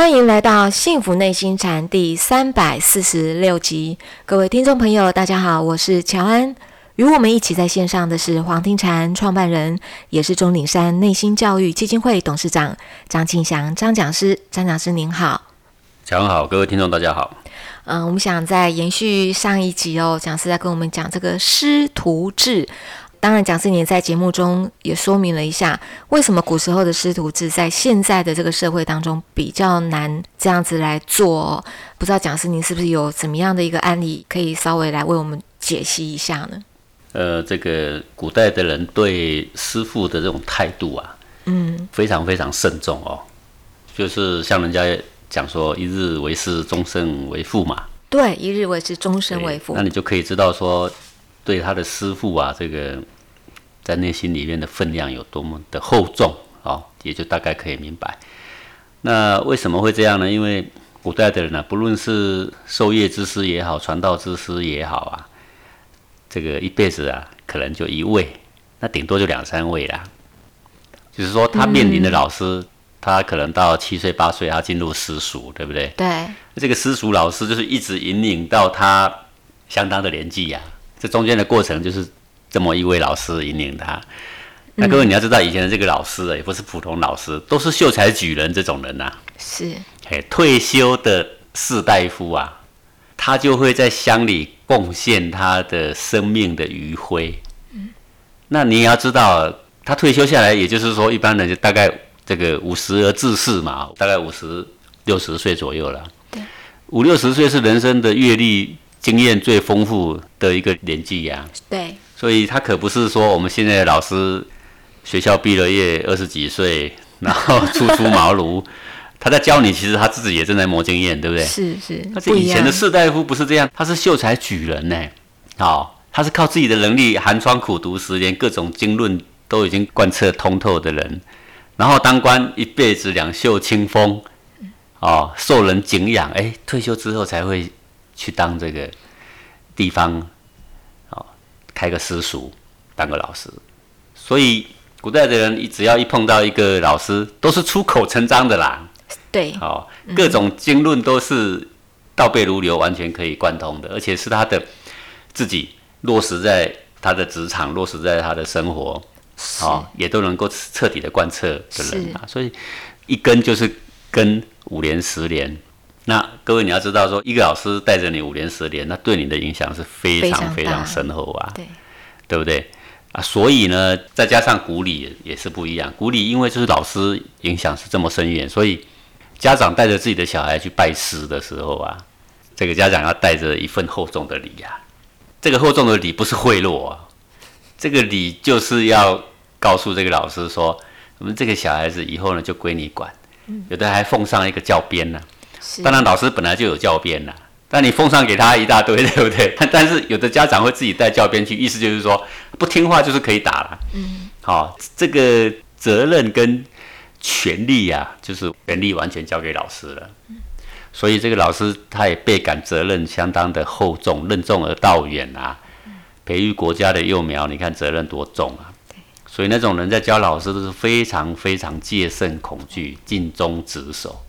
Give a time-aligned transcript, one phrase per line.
[0.00, 6.56] 欢迎来到《幸福内心禅》第三百四十六集，各位听众朋友，大家好，我是乔安。
[6.96, 9.78] 与我们一起在线上的是黄庭禅创办人，
[10.08, 12.74] 也是钟岭山内心教育基金会董事长
[13.10, 14.40] 张庆祥张讲师。
[14.50, 15.42] 张讲师您好，
[16.06, 17.36] 乔安好，各位听众大家好。
[17.84, 22.66] 嗯，我们想在延续上一集哦，讲师在跟我们讲这个师徒制。
[23.20, 25.78] 当然，蒋师你在节目中也说明了一下，
[26.08, 31.62] 为什么古时候的师徒制在现在的这个社会当中比较难这样子来做。
[31.98, 36.62] 不知道蒋师您是不是有怎么样的一个案例，可以稍微来为我们解析一下呢？
[37.12, 41.14] 呃，这个古代的人对师傅的这种态度啊，
[41.44, 43.20] 嗯，非常非常慎重哦。
[43.94, 44.82] 就是像人家
[45.28, 47.84] 讲说“一日为师，终身为父”嘛。
[48.08, 49.74] 对，“一日为师，终身为父”。
[49.76, 50.90] 那你就可以知道说。
[51.44, 53.02] 对他的师傅啊，这个
[53.82, 58.18] 在内心里面的分量有多么的厚重哦，也就大概可以明白。
[59.02, 60.30] 那为什么会这样呢？
[60.30, 60.70] 因为
[61.02, 65.26] 古代的人呢，不论是授业之师也好，传道之师也好啊，
[66.28, 68.28] 这个一辈子啊，可能就一位，
[68.80, 70.04] 那顶多就两三位啦。
[71.10, 72.62] 就是说，他面临的老师，
[73.00, 75.88] 他可能到七岁八岁，他进入私塾，对不对？
[75.96, 76.26] 对。
[76.56, 79.10] 这个私塾老师就是一直引领到他
[79.68, 80.60] 相当的年纪呀。
[81.00, 82.06] 这中间的过程就是
[82.50, 83.98] 这么一位老师引领他。
[84.74, 89.10] 那各位你要知道，以前的这个老师啊，也不是普通老师，都是秀才举人这种人呐。
[89.38, 89.74] 是。
[90.10, 92.60] 哎，退休的士大夫啊，
[93.16, 97.34] 他就会在乡里贡献他的生命的余晖。
[97.72, 97.88] 嗯。
[98.48, 99.52] 那你也要知道，
[99.84, 101.90] 他退休下来，也就是说，一般人就大概
[102.24, 104.66] 这个五十而志士嘛，大概五十
[105.04, 106.04] 六十岁左右了。
[106.30, 106.42] 对。
[106.88, 108.76] 五六十岁是人生的阅历。
[109.00, 114.46] 经验最丰富的一个年纪呀，对，所以他可不是说我们现在的老师，
[115.02, 118.62] 学校毕了业二十几岁，然后初出茅庐，
[119.18, 121.44] 他在教你，其实他自己也正在磨经验，对不对？
[121.46, 125.02] 是是，但是以前的士大夫不是这样，他是秀才举人呢，
[125.56, 131.22] 好，他是靠自己的能力，寒窗苦读十年，各种经论都已经贯彻通透的人，
[131.78, 134.22] 然后当官一辈子两袖清风，
[135.00, 137.70] 哦，受人敬仰，哎，退休之后才会。
[138.20, 138.86] 去当这个
[139.74, 140.20] 地方，
[141.08, 141.24] 哦，
[141.72, 142.50] 开个私塾，
[142.94, 143.48] 当个老师。
[144.14, 144.66] 所以
[145.00, 148.86] 古代的人，只要一碰到一个老师，都是出口成章的啦。
[149.32, 151.66] 对，哦，各种经论都是
[152.14, 154.62] 倒背如流，完全可以贯通的，而且是他的
[155.32, 155.70] 自己
[156.02, 156.70] 落实在
[157.00, 159.02] 他的职场，落实在他的生活，
[159.62, 162.20] 哦，也都能够彻底的贯彻的人啊。
[162.26, 162.52] 所以
[163.06, 163.76] 一跟就是
[164.10, 165.56] 跟五年、十年。
[166.06, 171.66] 那各位你要知道，说一个老师带着你五年十年，那对你的影响是非常非常深厚啊，对，
[172.26, 172.70] 对不对
[173.12, 173.20] 啊？
[173.20, 175.92] 所以呢，再加上古礼也是不一样。
[175.96, 178.84] 古礼因为就是老师影响是这么深远，所以
[179.38, 181.96] 家长带着自己的小孩去拜师的时候啊，
[182.56, 184.80] 这个家长要带着一份厚重的礼啊。
[185.42, 186.98] 这个厚重的礼不是贿赂啊，
[187.78, 189.22] 这个礼就是要
[189.58, 190.80] 告诉这个老师说，
[191.18, 193.12] 我们这个小孩子以后呢就归你管，
[193.68, 195.20] 有的还奉上一个教鞭呢。
[195.82, 197.34] 当然，老师本来就有教鞭啦，
[197.68, 199.54] 但你奉上给他一大堆， 对不对？
[199.70, 202.26] 但是有的家长会自己带教鞭去，意思就是说
[202.58, 203.78] 不听话就是可以打了。
[203.94, 206.64] 嗯，好，这个责任跟
[207.20, 210.10] 权利呀，就是权力完全交给老师了。
[210.92, 215.58] 所以这个老师他也倍感责任相当的厚重，任重而道远啊。
[216.24, 218.72] 培育国家的幼苗，你看责任多重啊。
[219.26, 224.20] 所以那种人在教老师都是非常非常戒慎恐惧，尽忠职守。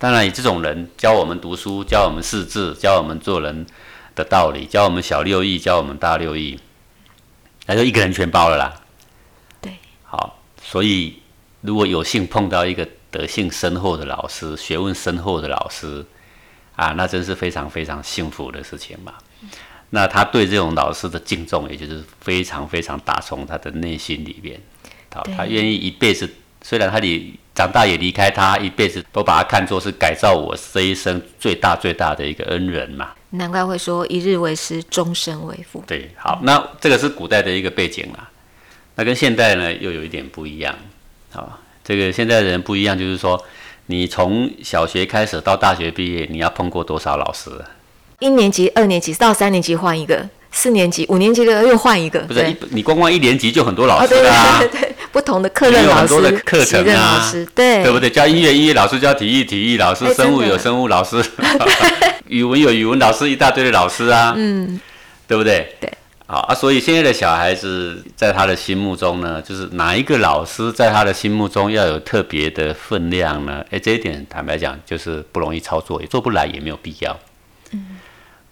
[0.00, 3.66] 当然，以这种人教我们读书，教我们识字，教我们做人
[4.14, 6.56] 的道理，教我们小六艺，教我们大六艺，
[7.66, 8.80] 他就一个人全包了啦。
[9.60, 9.72] 对，
[10.04, 11.20] 好，所以
[11.62, 16.06] 如果有幸碰到一个德性深厚的老师，学问深厚的老师，
[16.76, 19.14] 啊，那真是非常非常幸福的事情嘛。
[19.90, 24.60] 那他对这种老师的敬重，也就是非常非常打从他的内心里面，
[25.12, 26.32] 好，他愿意一辈子。
[26.68, 33.08] 虽然他离长大也离开他，一辈子都把他看作是改造我这一生最大最大的一个恩人嘛。
[33.30, 35.82] 难怪会说一日为师，终身为父。
[35.86, 38.28] 对，好，那这个是古代的一个背景啦。
[38.96, 40.74] 那跟现代呢又有一点不一样。
[41.32, 43.42] 好，这个现在人不一样，就是说
[43.86, 47.50] 你从小学开始到大学毕业，你要碰过多少老师？
[48.18, 52.20] 一年级、二年级到三年级换一个，四年级、五年级的又换一个。
[52.20, 54.58] 不是，你光光一年级就很多老师啦。
[54.58, 54.94] 对对对。
[55.18, 58.08] 不同的课任老师，课程啊，对对不对？
[58.08, 61.20] 教音乐音乐老师，教体育体育老师，生物有生物老师，
[62.28, 64.78] 语文有语文老师，一大堆的老师啊，嗯，
[65.26, 65.74] 对不对？
[65.80, 65.92] 对
[66.28, 73.64] 好啊，所以现在的小孩子在他的心目中呢，就是哪一个老师在他的心目中要有特别的分量呢？
[73.70, 77.18] 诶，这一点坦白讲就是不容易操作，也做不来，也没有必要。
[77.72, 77.98] 嗯。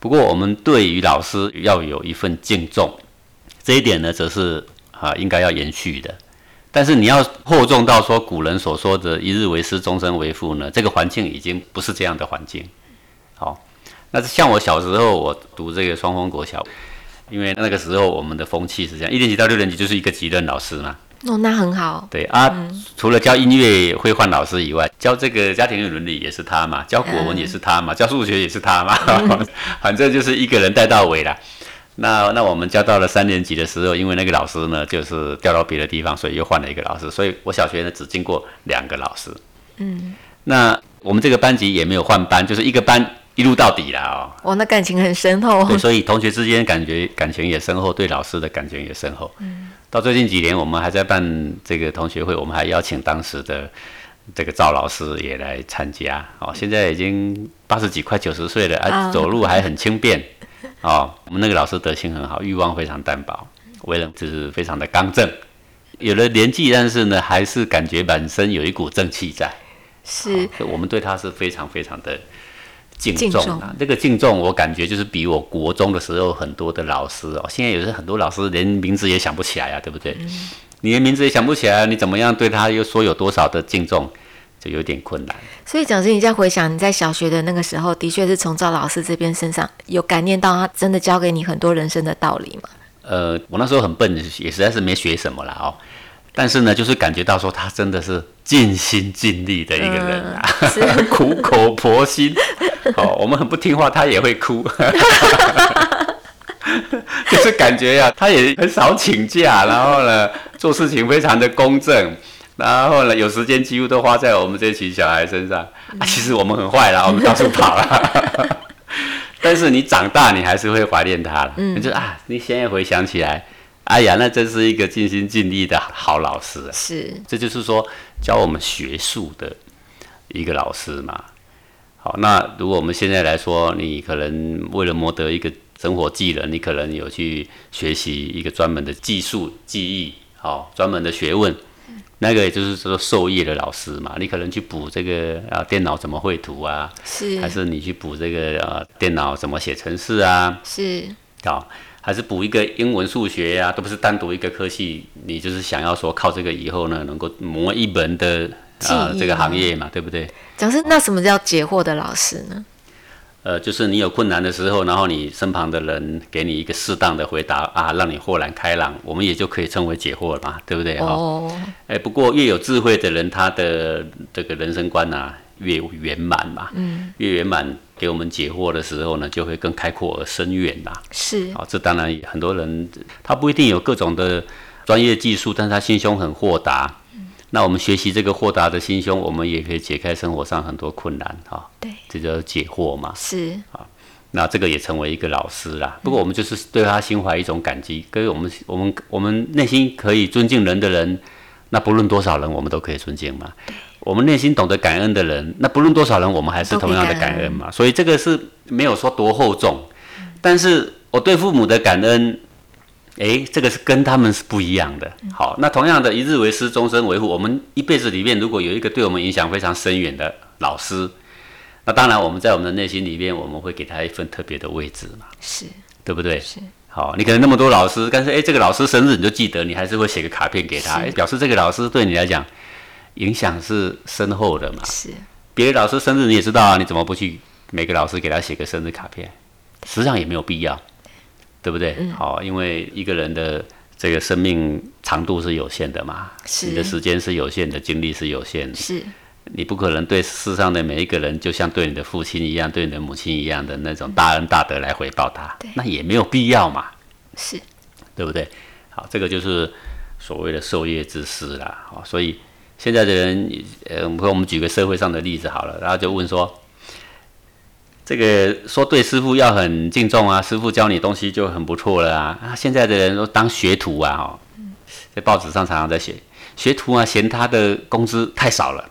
[0.00, 2.92] 不过我们对于老师要有一份敬重，
[3.62, 6.12] 这一点呢，则是啊应该要延续的。
[6.76, 10.70] 但是你要厚重到说古人所说的一日为师，终身为父呢？
[10.70, 12.62] 这个环境已经不是这样的环境。
[13.34, 13.58] 好，
[14.10, 16.62] 那像我小时候，我读这个双峰国小。
[17.30, 20.94] 因为那个时候我们的风气是这样，一年级到六年级就是一个级任老师嘛。
[21.26, 22.06] 哦，那很好。
[22.10, 22.54] 对啊，
[22.94, 28.94] 除了教音乐会换老师以外，教这个家庭伦理也是他嘛，教国文也是他嘛，教数学也是他嘛，
[29.80, 31.34] 反正就是一个人带到尾了。
[31.96, 39.30] 那那我们教到了三年级的时候，因为那个老师呢就是调到别的地方，所以又换了一个老师，所以我小学呢只经过两个老师。
[39.78, 40.14] 嗯。
[40.44, 43.04] 那我们这个班级也没有换班，就是一个班。
[43.36, 45.62] 一路到底了哦，哇，那感情很深厚。
[45.66, 49.30] 对，所以同学之间感觉感情也深厚，对老师的感情也深厚。
[49.40, 53.70] 嗯，到最近几年，我们还在办这个同学会，我们还邀请当时的
[54.34, 56.26] 这个赵老师也来参加。
[56.38, 60.24] 哦，现在已经八十几、快九十岁了，啊，走路还很轻便。
[60.86, 63.46] 哦，我们那个老师德行很好，欲望非常淡薄，
[63.82, 65.28] 为人就是非常的刚正。
[65.98, 69.52] 有了年纪，但是呢，还是感觉满身有一股正气在。
[70.04, 72.16] 是，我们对他是非常非常的。
[72.96, 80.16] 敬重啊，这个敬重，我感觉就是比我国中的时候很多的老师哦，现在有些很多老师连名字也想不起来啊，对不对？
[80.80, 84.10] 你连名字也想不起来，你怎么样对他又说有多少的敬重，
[84.66, 85.36] 就有点困难。
[85.64, 92.68] 所以讲师，你在回想你在小学的那个时候，的确是从赵老师这边身上有感念到他真的教给你很多人生的道理吗？
[93.02, 95.74] 呃，我那时候很笨，也实在是没学什么了哦。
[96.34, 100.42] 但是呢，就是感觉到说他真的是尽心尽力的一个人啊，
[101.08, 102.34] 苦口婆心。
[102.96, 104.62] 哦，我们很不听话，他也会哭。
[107.30, 110.28] 就是感觉呀，他也很少请假，然后呢，
[110.58, 112.14] 做事情非常的公正，
[112.56, 115.58] 然后呢，有时间几乎都花在我们这群小孩身上。
[115.98, 118.56] 啊，其实我们很坏啦，我们到处跑啦。
[119.42, 121.54] 但是你长大，你还是会怀念他了。
[121.56, 123.46] 嗯，就啊，你现在回想起来。
[123.84, 126.60] 哎呀，那真是一个尽心尽力的好老师。
[126.66, 127.86] 啊是，这就是说
[128.20, 129.54] 教我们学术的
[130.28, 131.24] 一个老师嘛。
[131.98, 141.54] 好，那如果我们现在来说，你可能为了谋得一个生活技能，你可能有去学习一个专门的技术技艺，好，专门的学问。
[142.18, 151.04] 那个也就是说授业的老师嘛，你可能去补这个啊电脑怎么绘图啊，是，还是你去补这个啊电脑怎么写程式啊，是，
[151.44, 151.68] 好。
[152.00, 155.06] 还是补一个英文、数学呀，都不是单独一个科系。
[155.24, 158.48] 你就是想要说靠这个以后呢，能够磨一门的
[158.84, 160.30] 啊这个行业嘛，对不对？
[160.56, 162.64] 讲是那什么叫解惑的老师呢？
[163.46, 170.98] 呃，就是你有困难的时候，然后你身旁的人给你一个适当的回答啊，让你豁然开朗，我们也就可以称为解惑了嘛，对不对？
[170.98, 171.48] 哦。
[171.86, 177.76] 哎，不过越有智慧的人，他的这个人生观啊越圆满嘛，嗯，越圆满。
[177.98, 180.92] 给我们解惑的时候呢，就会更开阔而深远啦。
[181.12, 182.86] 是啊，这当然很多人
[183.22, 184.42] 他不一定有各种的
[184.84, 186.92] 专业技术，但是他心胸很豁达。
[187.50, 191.68] 那我们学习这个豁达的心胸，我们也可以解开生活上很多困难哈。
[191.78, 193.12] 对，这叫解惑嘛。
[193.14, 193.86] 是啊，
[194.32, 195.98] 那这个也成为一个老师啦。
[196.02, 201.20] 不过我们就是对他心怀一种感激，跟我们我们我们内心可以尊敬人的人，
[201.70, 203.52] 那不论多少人，我们都可以尊敬嘛。
[204.00, 207.70] 我们内心懂得感恩的人，那不论多少人，我们还是同样的感恩嘛。
[207.70, 209.84] 所以这个是没有说多厚重，
[210.40, 212.38] 但是我对父母的感恩，
[213.16, 215.10] 诶，这个是跟他们是不一样的。
[215.32, 217.26] 好，那同样的一日为师，终身为父。
[217.26, 221.08] 我们一辈子里面，如果有一个对我们影响非常深远的老师，
[221.84, 225.26] 那当然我们在我们的内心里面，我们会给他一份特别的位置嘛。
[225.40, 225.64] 是，
[226.04, 226.38] 对不对？
[226.40, 226.60] 是。
[226.88, 232.44] 好，你可能那么多老师，但是诶，这个老师生日你就记得，你还是会写个卡片给他，表示这个老师对你来讲。
[233.16, 234.84] 影响是深厚的嘛？
[234.84, 235.08] 是，
[235.54, 239.32] 别的老师生日你也知道啊，你怎么不去每个老师给他写个生日卡片？
[239.86, 240.78] 实际上也没有必要，
[241.66, 241.96] 对不对？
[242.10, 243.64] 好，因为一个人的
[243.96, 246.30] 这个生命长度是有限的嘛，
[246.62, 249.02] 你的时间是有限的，精力是有限的，是，
[249.46, 256.86] 你不可能对世上的每一个人，就像对你的父亲一样，对你的母亲一样的那种大恩大德来回报他，那也没有必要嘛，
[257.36, 257.60] 是，
[258.14, 258.46] 对不对？
[258.90, 259.68] 好，这个就是
[260.20, 262.38] 所谓的授业之师啦，好，所以。
[262.78, 266.62] 现在的人，呃，我们我们举个社会上的例子好了，然后就问说，
[268.06, 272.38] 这个说对师傅要很敬重啊，师傅教你东西就很不错了啊。
[272.40, 274.38] 啊，现在的人都当学徒啊，哦，
[275.12, 276.14] 在报纸上常常在写
[276.54, 278.88] 学徒啊，嫌他的工资太少了，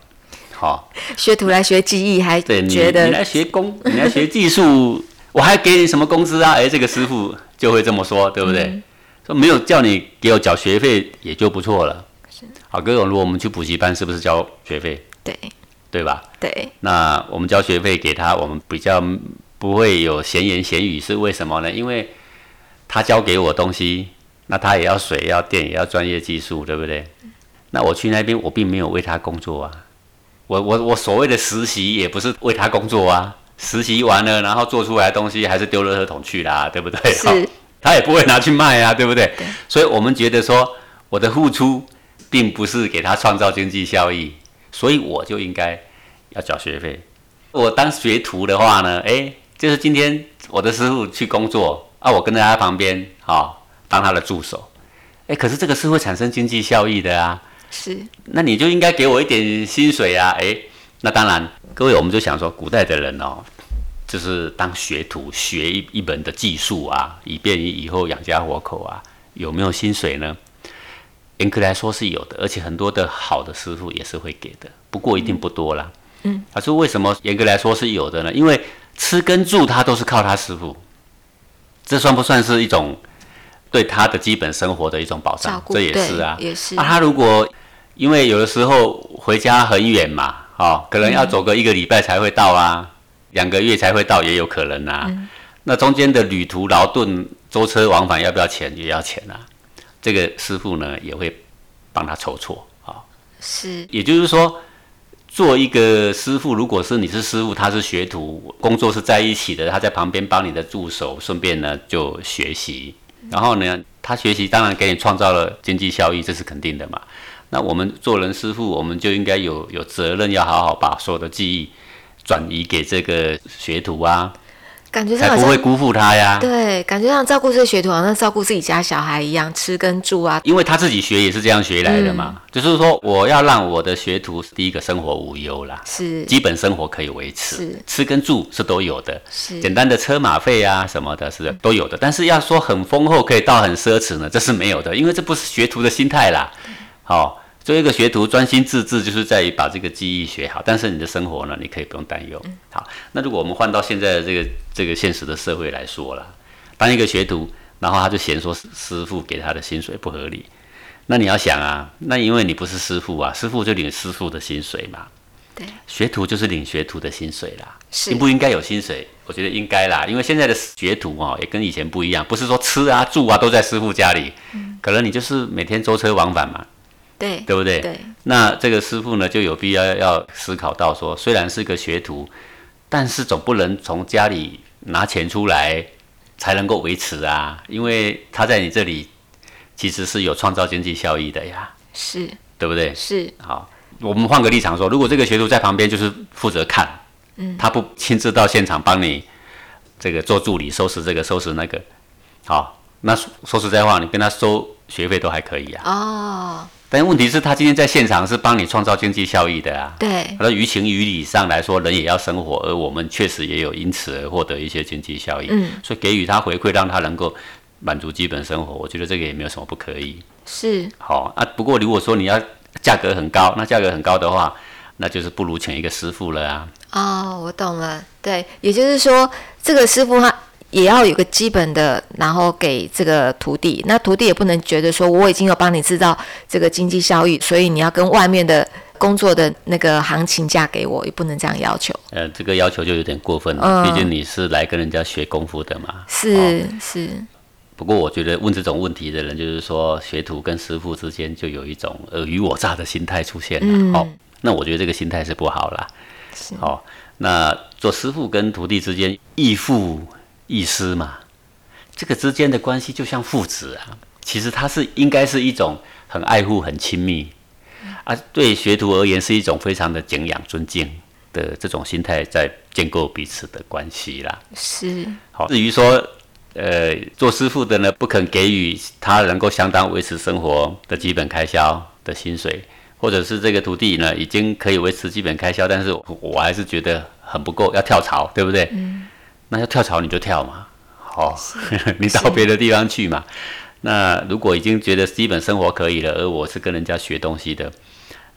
[0.52, 6.52] 好，学徒来学技艺还觉得你来学工，你来学技术，我还给你什么工资啊？
[6.52, 8.82] 哎，这个师傅就会这么说，对不对？
[9.26, 12.04] 说没有叫你给我缴学费也就不错了。
[12.68, 15.02] 好，各位，如果我们去补习班，是不是交学费？
[15.24, 15.34] 对，
[15.90, 16.22] 对吧？
[16.38, 19.02] 对，那我们交学费给他，我们比较
[19.58, 21.70] 不会有闲言闲语，是为什么呢？
[21.70, 22.10] 因为
[22.88, 24.08] 他教给我东西，
[24.46, 27.04] 那他也要水，要电，也要专业技术，对不对？
[27.70, 29.70] 那我去那边，我并没有为他工作啊。
[30.46, 33.36] 我我我所谓的实习，也不是为他工作啊。
[33.58, 37.12] 实习完了，然后做出来的东西还是丢垃圾桶去啦，对不对？
[37.12, 37.48] 是。
[37.80, 39.32] 他也不会拿去卖啊，对不对？
[39.68, 40.68] 所以，我们觉得说，
[41.08, 41.84] 我的付出
[42.28, 44.34] 并不是给他创造经济效益，
[44.76, 45.82] 所以我就应该
[46.30, 47.00] 要缴学费。
[47.50, 53.56] 我当学徒的话呢，哎，就是今天我的师傅去工作啊，我跟在他旁边啊，
[53.88, 54.70] 当他的助手。
[55.28, 57.42] 哎，可是这个是会产生经济效益的啊。
[57.70, 57.98] 是。
[58.26, 60.36] 那你就应该给我一点薪水啊。
[60.38, 60.54] 哎，
[61.00, 63.42] 那当然，各位，我们就想说，古代的人哦。
[64.06, 69.02] 就是当学徒学一一门的技术啊，以便于以后养家活口啊，
[69.32, 70.36] 有没有薪水呢？
[71.38, 75.90] 严格来说是有的，而且很多的好的师傅也是会给的，不过一定不多啦。
[76.22, 78.32] 嗯，他说为什么严格来说是有的呢？
[78.32, 78.60] 因为
[78.96, 80.76] 吃跟住他都是靠他师傅，
[81.84, 82.96] 这算不算是一种
[83.70, 85.62] 对他的基本生活的一种保障？
[85.68, 86.74] 这也是啊，也是。
[86.74, 87.48] 那他如果
[87.94, 92.90] 因为有的时候回家很远嘛，哦，可能要走个一个礼拜才会到啊。
[93.32, 95.12] 两个月才会到也有可能啊，
[95.64, 98.74] 那中间的旅途劳顿、舟车往返要不要钱？
[98.74, 99.36] 也要钱啊。
[100.06, 101.36] 这个师傅呢也会
[101.92, 103.02] 帮他筹措啊。
[103.40, 104.62] 是，也就是说，
[105.26, 112.94] 做一个师傅，如果是你是师傅，他是学徒，工作是在一起的，他在旁边帮你的助手，顺便呢就学习。
[113.32, 117.02] 然后呢，他学习当然给你创造了经济效益，这是肯定的嘛。
[117.50, 121.68] 那我们做人师傅，我们就应该有有责任，要好好把所有的记忆。
[122.24, 124.32] 转移给这个学徒啊，
[124.96, 126.38] 感觉上不会辜负他呀。
[126.40, 130.40] 对，感觉上照顾这个学徒，好像照顾自己家小孩一样，吃跟住啊。
[130.42, 132.36] 因为他自己学也是这样学来的嘛。
[132.50, 141.98] 就是说，我要让我的学徒第一个生活无忧啦，是基本生活可以维持，是吃跟住是都有的，是简单的车马费啊什么的，是都有的。
[142.00, 146.50] 但是要说很丰厚，可以到很奢侈呢，这是没有的，因为这不是学徒的心态啦。
[147.02, 147.42] 好。
[147.66, 150.62] 做一个学徒，专心致志，就是在于把这个技艺学好。
[150.64, 152.40] 但是你的生活呢，你可以不用担忧。
[152.70, 156.24] 好，那如果我们换到现在的这个这个现实的社会来说了，
[156.76, 160.46] 当一个学徒，然后他就嫌说师傅给他的薪水不合理，
[161.06, 165.08] 那你要想啊，那因为你不是师傅啊，师傅就领师傅的薪水嘛。
[165.56, 167.76] 对，学徒就是领学徒的薪水啦。
[167.90, 169.08] 是，应不应该有薪水？
[169.24, 174.32] 我觉得应该啦，因为现在的学徒哦，也跟以前不一样，不是说吃啊住啊都在师傅家里，
[174.80, 176.64] 可能你就是每天舟车往返嘛。
[177.18, 177.80] 对，对不对？
[177.80, 182.28] 对，那这个师傅呢，就有必要要思考到说，虽然是个学徒，
[182.88, 185.84] 但是总不能从家里拿钱出来
[186.36, 189.08] 才能够维持啊，因为他在你这里
[189.74, 192.94] 其实是有创造经济效益的呀，是，对不对？
[192.94, 193.68] 是，好，
[194.00, 197.00] 我们换个立场说，如果这个学徒在旁边就是负责看，
[197.36, 199.24] 嗯，他不亲自到现场帮你
[199.98, 201.80] 这个做助理，收拾这个，收拾那个，
[202.44, 205.82] 好，那说实在话，你跟他收学费都还可以啊。
[205.84, 206.68] 哦。
[206.88, 209.92] 但问题是，他今天在现场是帮你创造经济效益的啊。
[209.98, 210.24] 对。
[210.38, 215.48] 他说于情于理上来说，人也要生活，而我们确实也有因此而获得一些经济效益。
[215.50, 215.72] 嗯。
[215.82, 217.34] 所以给予他回馈，让他能够
[217.80, 220.22] 满足基本生活，我觉得这个也没有什么不可以。
[220.46, 220.88] 是。
[220.98, 222.40] 好啊，不过如果说你要
[222.80, 224.54] 价格很高，那价格很高的话，
[224.98, 226.68] 那就是不如请一个师傅了啊。
[226.92, 228.02] 哦，我懂了。
[228.22, 229.28] 对，也就是说，
[229.62, 230.32] 这个师傅他。
[230.76, 236.14] 也要有个基本的，然后给这个徒弟，那徒弟也不能觉得说我已经有帮你制造
[236.46, 238.68] 这个经济效益，所以你要跟外面的
[238.98, 241.98] 工作的那个行情价给我，也不能这样要求。
[242.10, 246.04] 呃，这个要求就有点过分了，毕竟你是来跟人家学功夫的嘛。
[246.06, 247.08] 是是。
[247.74, 253.98] 不过我觉得问这种问题的人，就是说学徒跟师傅之间就有一种尔虞我诈的心态出现了。
[253.98, 254.06] 好，
[254.42, 255.86] 那我觉得这个心态是不好啦。
[256.60, 256.84] 好，
[257.16, 260.02] 那做师傅跟徒弟之间义父。
[260.46, 261.18] 义师嘛，
[261.94, 263.96] 这个之间的关系就像父子啊。
[264.22, 267.30] 其实他是应该是一种很爱护、很亲密
[268.02, 268.12] 啊。
[268.32, 270.90] 对学徒而言，是一种非常的敬仰、尊敬
[271.32, 274.38] 的这种心态，在建构彼此的关系啦。
[274.56, 275.06] 是。
[275.30, 276.04] 好，至于说，
[276.54, 282.64] 呃，做师傅的呢，不肯给予他能够相当维持生活的基本开销的薪水，
[282.98, 288.68] 或者是这个徒弟呢，已经可以维持基本开销，但是我还是觉得很不够，要跳槽，对不对？
[288.72, 289.06] 嗯。
[289.48, 290.66] 那要跳槽你就跳嘛，
[290.98, 291.38] 好，
[291.98, 293.24] 你到别的地方去嘛。
[293.82, 297.70] 那如果已经觉得基本生活可以了，而我是跟人家学东西的，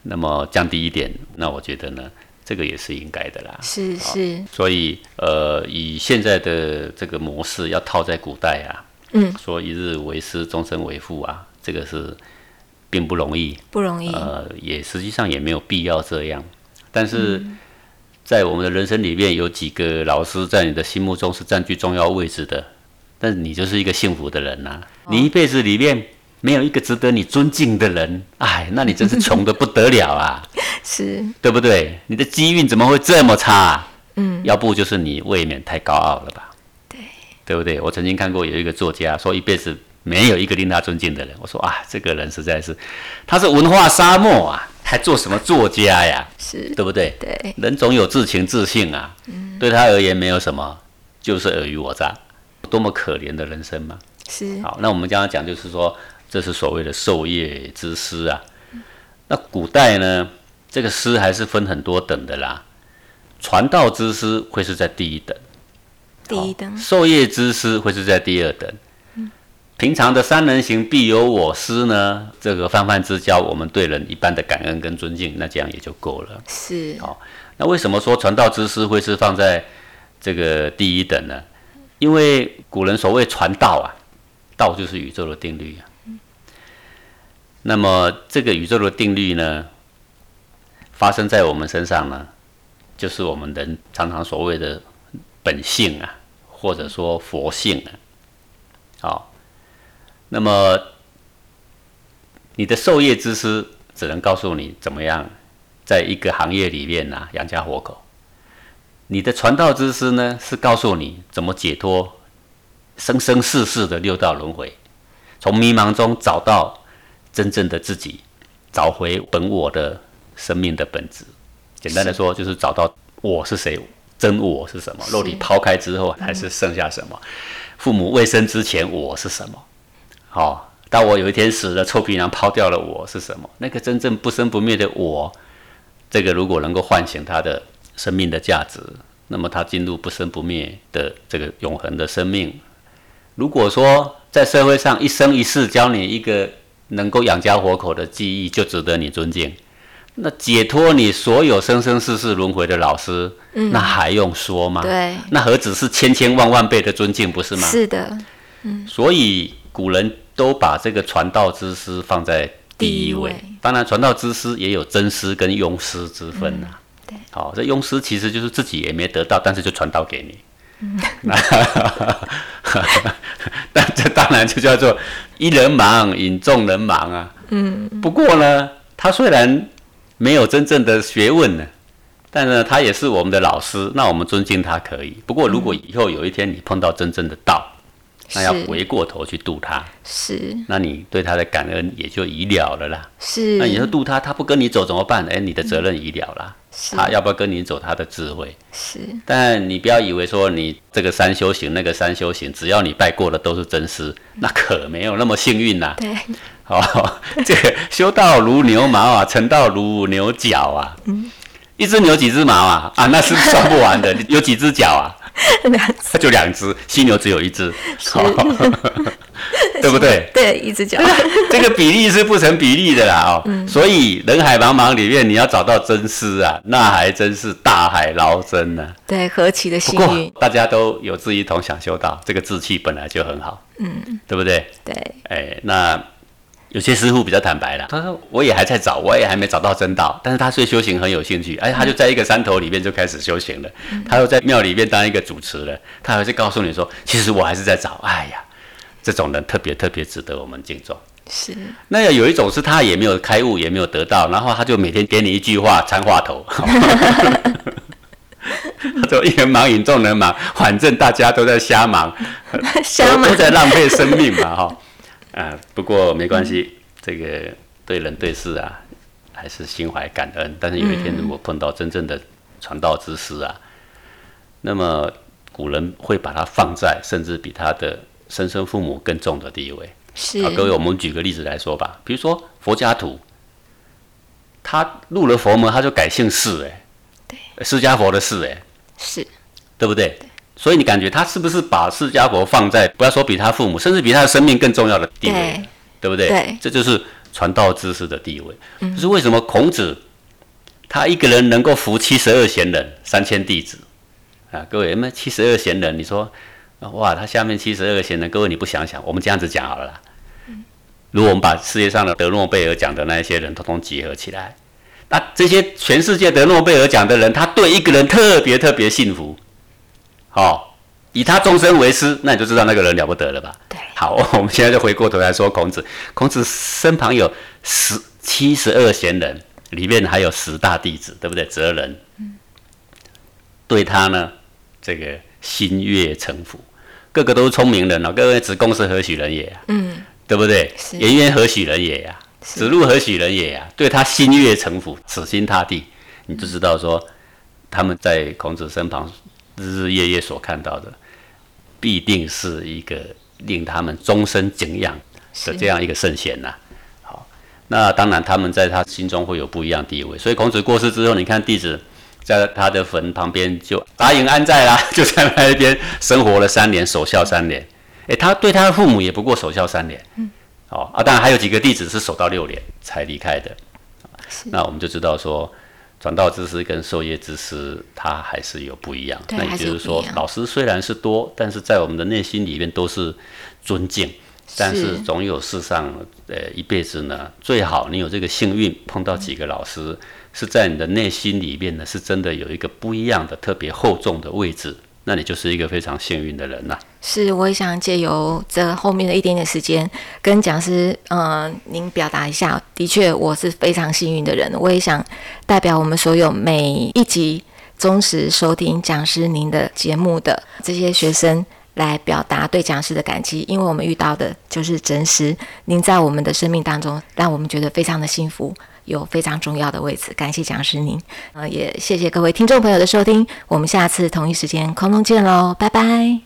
[0.03, 2.11] 那么降低一点，那我觉得呢，
[2.45, 3.57] 这个也是应该的啦。
[3.61, 12.15] 是是，所以呃，以现在的这个模式要套在古代啊，嗯，说一日为师，终身为父啊，这个是
[12.91, 14.13] 并不容易，不容易。
[14.13, 16.43] 呃，也实际上也没有必要这样。
[16.91, 17.43] 但是
[18.29, 22.63] 在我们的人生里面，有几个老师在你的心目中是占据重要位置的，
[23.17, 26.05] 但是你就是一个幸福的人呐、你一辈子里面
[26.39, 30.43] 没有一个值得你尊敬的人，哎，那你真是穷的不得了啊！
[30.85, 31.99] 是，对不对？
[32.05, 33.87] 你的机运怎么会这么差、啊？
[34.17, 36.51] 嗯，要不就是你未免太高傲了吧？
[36.87, 36.99] 对，
[37.43, 37.81] 对不对？
[37.81, 42.77] 我曾经看过有一个作家说一辈子没有一个令他尊敬的人，我说啊，这个人实在是，
[43.25, 46.27] 他是文化沙漠啊，还做什么作家呀？
[46.39, 47.15] 是，对不对？
[47.19, 49.15] 对，人总有自情自性啊，
[49.59, 50.79] 对他而言没有什么，
[51.21, 52.11] 就是尔虞我诈，
[52.71, 53.99] 多么可怜的人生嘛。
[54.27, 55.95] 是，好，那我们刚刚讲就是说，
[56.27, 58.41] 这是所谓的授业之师啊。
[59.27, 60.27] 那古代呢，
[60.71, 62.63] 这个师还是分很多等的啦。
[63.39, 65.37] 传道之师会是在第一等，
[66.27, 68.67] 第一等，授业之师会是在第二等。
[69.79, 76.43] 平常的三人行必有我师呢，这个泛泛之交，我们对人一般的感恩跟尊敬，那这样也就够了。
[76.49, 77.21] 是，好
[77.55, 79.63] 那为什么说传道之师会是放在
[80.19, 81.41] 这个第一等呢？
[81.97, 83.87] 因为古人所谓传道啊，
[84.57, 85.87] 道就是宇宙的定律啊。
[87.61, 89.65] 那么这个宇宙的定律呢，
[90.91, 92.27] 发生在我们身上呢，
[92.97, 94.81] 就是我们人常常所谓的
[95.41, 96.15] 本性啊，
[96.49, 97.91] 或者说佛性啊。
[99.01, 99.28] 好，
[100.29, 100.79] 那么
[102.55, 105.29] 你的授业之师只能告诉你怎么样
[105.85, 108.03] 在一个行业里面呐、养家活口。
[109.07, 112.19] 你的传道之师呢，是告诉你怎么解脱
[112.95, 114.77] 生生世世的六道轮回，
[115.39, 116.83] 从迷茫中找到
[117.33, 118.19] 真正的自己，
[118.71, 119.99] 找回本我的
[120.35, 121.25] 生命的本质。
[121.75, 123.79] 简单的说，就是找到我是谁，
[124.19, 125.03] 真我是什么。
[125.05, 127.19] 是肉体抛开之后，还是剩下什么？
[127.79, 129.63] 父母未生之前，我是什么？
[130.29, 133.49] 好、当我有一天死了，臭皮囊抛掉了我是什么？
[133.57, 135.31] 那个真正不生不灭的我，
[136.09, 137.61] 这个如果能够唤醒他的
[137.95, 138.79] 生命的价值，
[139.27, 142.59] 那么他进入不生不灭的这个永恒的生命。
[143.35, 146.49] 如果说在社会上一生一世教你一个
[146.89, 149.53] 能够养家活口的技艺，就值得你尊敬。
[150.15, 153.31] 那解脱你所有生生世世轮回的老师，
[153.71, 154.81] 那还用说吗？
[154.81, 157.67] 对，那何止是千千万万倍的尊敬，不是吗？
[157.69, 158.17] 是的，
[158.85, 163.31] 所以古人都把这个传道之师放在第一位。
[163.31, 166.67] 第一位当然，传道之师也有真师跟庸师之分呐、
[167.05, 170.37] 对好，这庸师其实就是自己也没得到，但是就传道给你。
[173.73, 174.97] 但这当然就叫做
[175.37, 177.29] 一人忙引众人忙啊。
[177.49, 177.89] 嗯。
[178.01, 179.67] 不过呢，他虽然
[180.17, 181.65] 没有真正的学问呢，
[182.31, 185.17] 但呢，他也是我们的老师，那我们尊敬他可以。
[185.25, 187.69] 不过，如果以后有一天你碰到真正的道，
[188.33, 193.09] 那要回过头去度他，是那你对他的感恩也就已了了啦。
[193.19, 195.25] 是，那你说度他，他不跟你走怎么办？
[195.29, 196.55] 哎，你的责任已了啦。
[196.71, 198.55] 是他要不要跟你走他的智慧？
[198.71, 206.15] 是但你不要以为说你这个三修行那个三修行，只要你拜过的都是真师，那可没有那么幸运呐、 对，
[206.67, 210.95] 哦，这个修道如牛毛啊，成道如牛角啊。
[211.05, 211.31] 嗯
[211.77, 212.91] 一只牛几只毛啊？
[212.97, 214.13] 啊，那是算不完的。
[214.27, 215.15] 有几只脚啊？
[215.71, 216.17] 两只。
[216.19, 217.71] 就两只，犀牛只有一只，
[219.81, 220.29] 对不对？
[220.33, 220.99] 对，一只脚，
[221.49, 223.43] 这个比例是不成比例的啦哦。
[223.67, 234.65] 所以人海茫茫里面，你要找到真师啊，那还真是大海捞针呢、对，何其的幸运，大家都有志一同，想修道，这个志气本来就很好，嗯，对不对？
[234.83, 234.93] 对，
[235.29, 236.01] 哎，那
[236.69, 243.69] 有些师傅比较坦白了，他说我也还在找，我也还没找到真道，但是他对修行很有兴趣，哎，他就在一个山头里面就开始修行了，
[244.07, 248.37] 他又在庙里面当一个主持了，他还是告诉你说，其实我还是在找，哎呀，
[249.01, 250.95] 这种人特别特别值得我们敬重。
[251.27, 251.53] 是。
[251.87, 256.45] 那有一种是他也没有开悟，也没有得到，然后他就每天给你一句话参话头，
[259.01, 262.15] 他说一人忙引众人忙，反正大家都在瞎忙，
[262.85, 263.23] 瞎忙。
[263.23, 264.77] 都都在浪费生命嘛，哈。
[265.33, 267.53] 啊，不过没关系，这个
[267.85, 268.81] 对人对事啊，
[269.31, 270.57] 还是心怀感恩。
[270.59, 272.19] 但是有一天如果碰到真正的
[272.59, 273.55] 传道之师啊，
[274.61, 275.11] 那么
[275.51, 279.89] 古人会把他放在甚至比他的生身父母更重的地位。
[280.15, 283.19] 是啊，各位，我们举个例子来说吧，比如说佛家徒，
[284.63, 286.83] 他入了佛门，他就改姓释，哎，
[287.27, 288.61] 对，释迦佛的释，哎，
[288.97, 289.25] 是
[289.77, 290.17] 对不对？
[290.61, 295.33] 所以你感觉他是不是把释迦佛放在不要说比他父母，甚至比他的生命更重要的地位，
[296.01, 296.27] 对对不对？
[296.27, 298.53] 对这就是传道知识的地位。
[298.81, 299.97] 就是为什么孔子
[300.89, 303.79] 他一个人能够服七十二贤人、三千弟子
[304.51, 304.65] 啊！
[304.69, 306.29] 各位，那七十二贤人，你说
[306.91, 310.01] 哇，他下面七十二个贤人，各位你不想想，我们这样子讲好了啦。
[311.11, 314.57] 如果我们把世界上的得诺贝尔奖的那一些人，统统集合起来，
[315.07, 319.37] 那这些全世界得诺贝尔奖的人，他对一个人特别特别幸福，
[320.39, 320.77] 好，
[321.11, 323.53] 以他终身为师，那你就知道那个人了不得了吧？
[323.67, 323.77] 对。
[323.93, 327.29] 好， 我们现在就回过头来说孔子，孔子身旁有
[327.61, 331.43] 十七十二贤人，里面还有十大弟子，对不对？
[331.45, 331.99] 哲人，
[333.67, 334.31] 对他呢，
[334.81, 336.57] 这个心悦诚服，
[337.11, 339.57] 个个都是聪明人哦，各位子贡是何许人也？
[339.67, 340.03] 嗯。
[340.25, 340.71] 对不对？
[340.93, 342.19] 颜渊何许人也呀？
[342.39, 343.67] 子路何许人也呀？
[343.75, 345.85] 对他心悦诚服，死心塌地，
[346.27, 347.03] 你就知道说，
[347.71, 349.11] 他们在孔子身旁
[349.59, 350.91] 日日夜夜所看到的，
[351.79, 352.97] 必定是一个
[353.39, 354.97] 令他们终身敬仰
[355.45, 356.55] 的这样一个圣贤呐。
[357.01, 357.27] 好，
[357.67, 360.17] 那当然他们在他心中会有不一样地位。
[360.17, 361.79] 所以孔子过世之后，你看弟子
[362.23, 367.67] 在他的坟旁边就答应安在啦， 就在那边生活了三年，守孝三年。
[368.07, 370.29] 哎，他对他的父母也不过守孝三年，嗯，
[370.69, 373.55] 哦啊，当然还有几个弟子是守到六年才离开的，
[374.45, 375.51] 那我们就知道说，
[375.99, 379.21] 传道之师跟授业之师他还是有不一样。
[379.31, 383.13] 那也就是说，老师虽然是多，但是在我们的内心里面都是
[383.61, 384.09] 尊敬，
[384.55, 385.93] 但是总有世上
[386.27, 389.97] 呃一辈子呢，最好你有这个幸运碰到几个老师，
[390.31, 394.75] 是在你的内心里面呢，是真的有一个不一样的特别厚重的位置。
[395.05, 396.77] 那你就是一个非常幸运的人呐。
[397.01, 399.89] 是，我也想借由这后面的一点点时间，
[400.21, 402.61] 跟讲师，嗯，您表达一下。
[402.75, 404.51] 的确，我是非常幸运的人。
[404.59, 405.03] 我也想
[405.45, 407.43] 代表我们所有每一集
[407.77, 413.45] 忠实收听讲师您的节目的这些学生，来表达对讲师的感激。
[413.47, 415.35] 因为我们遇到的就是真实，
[415.65, 418.53] 您在我们的生命当中，让我们觉得非常的幸福。
[418.85, 420.99] 有非常重要的位置，感谢讲师您，
[421.33, 426.21] 呃，也谢谢各位听众朋友的收听，我们下次同一时间空中见喽，拜拜。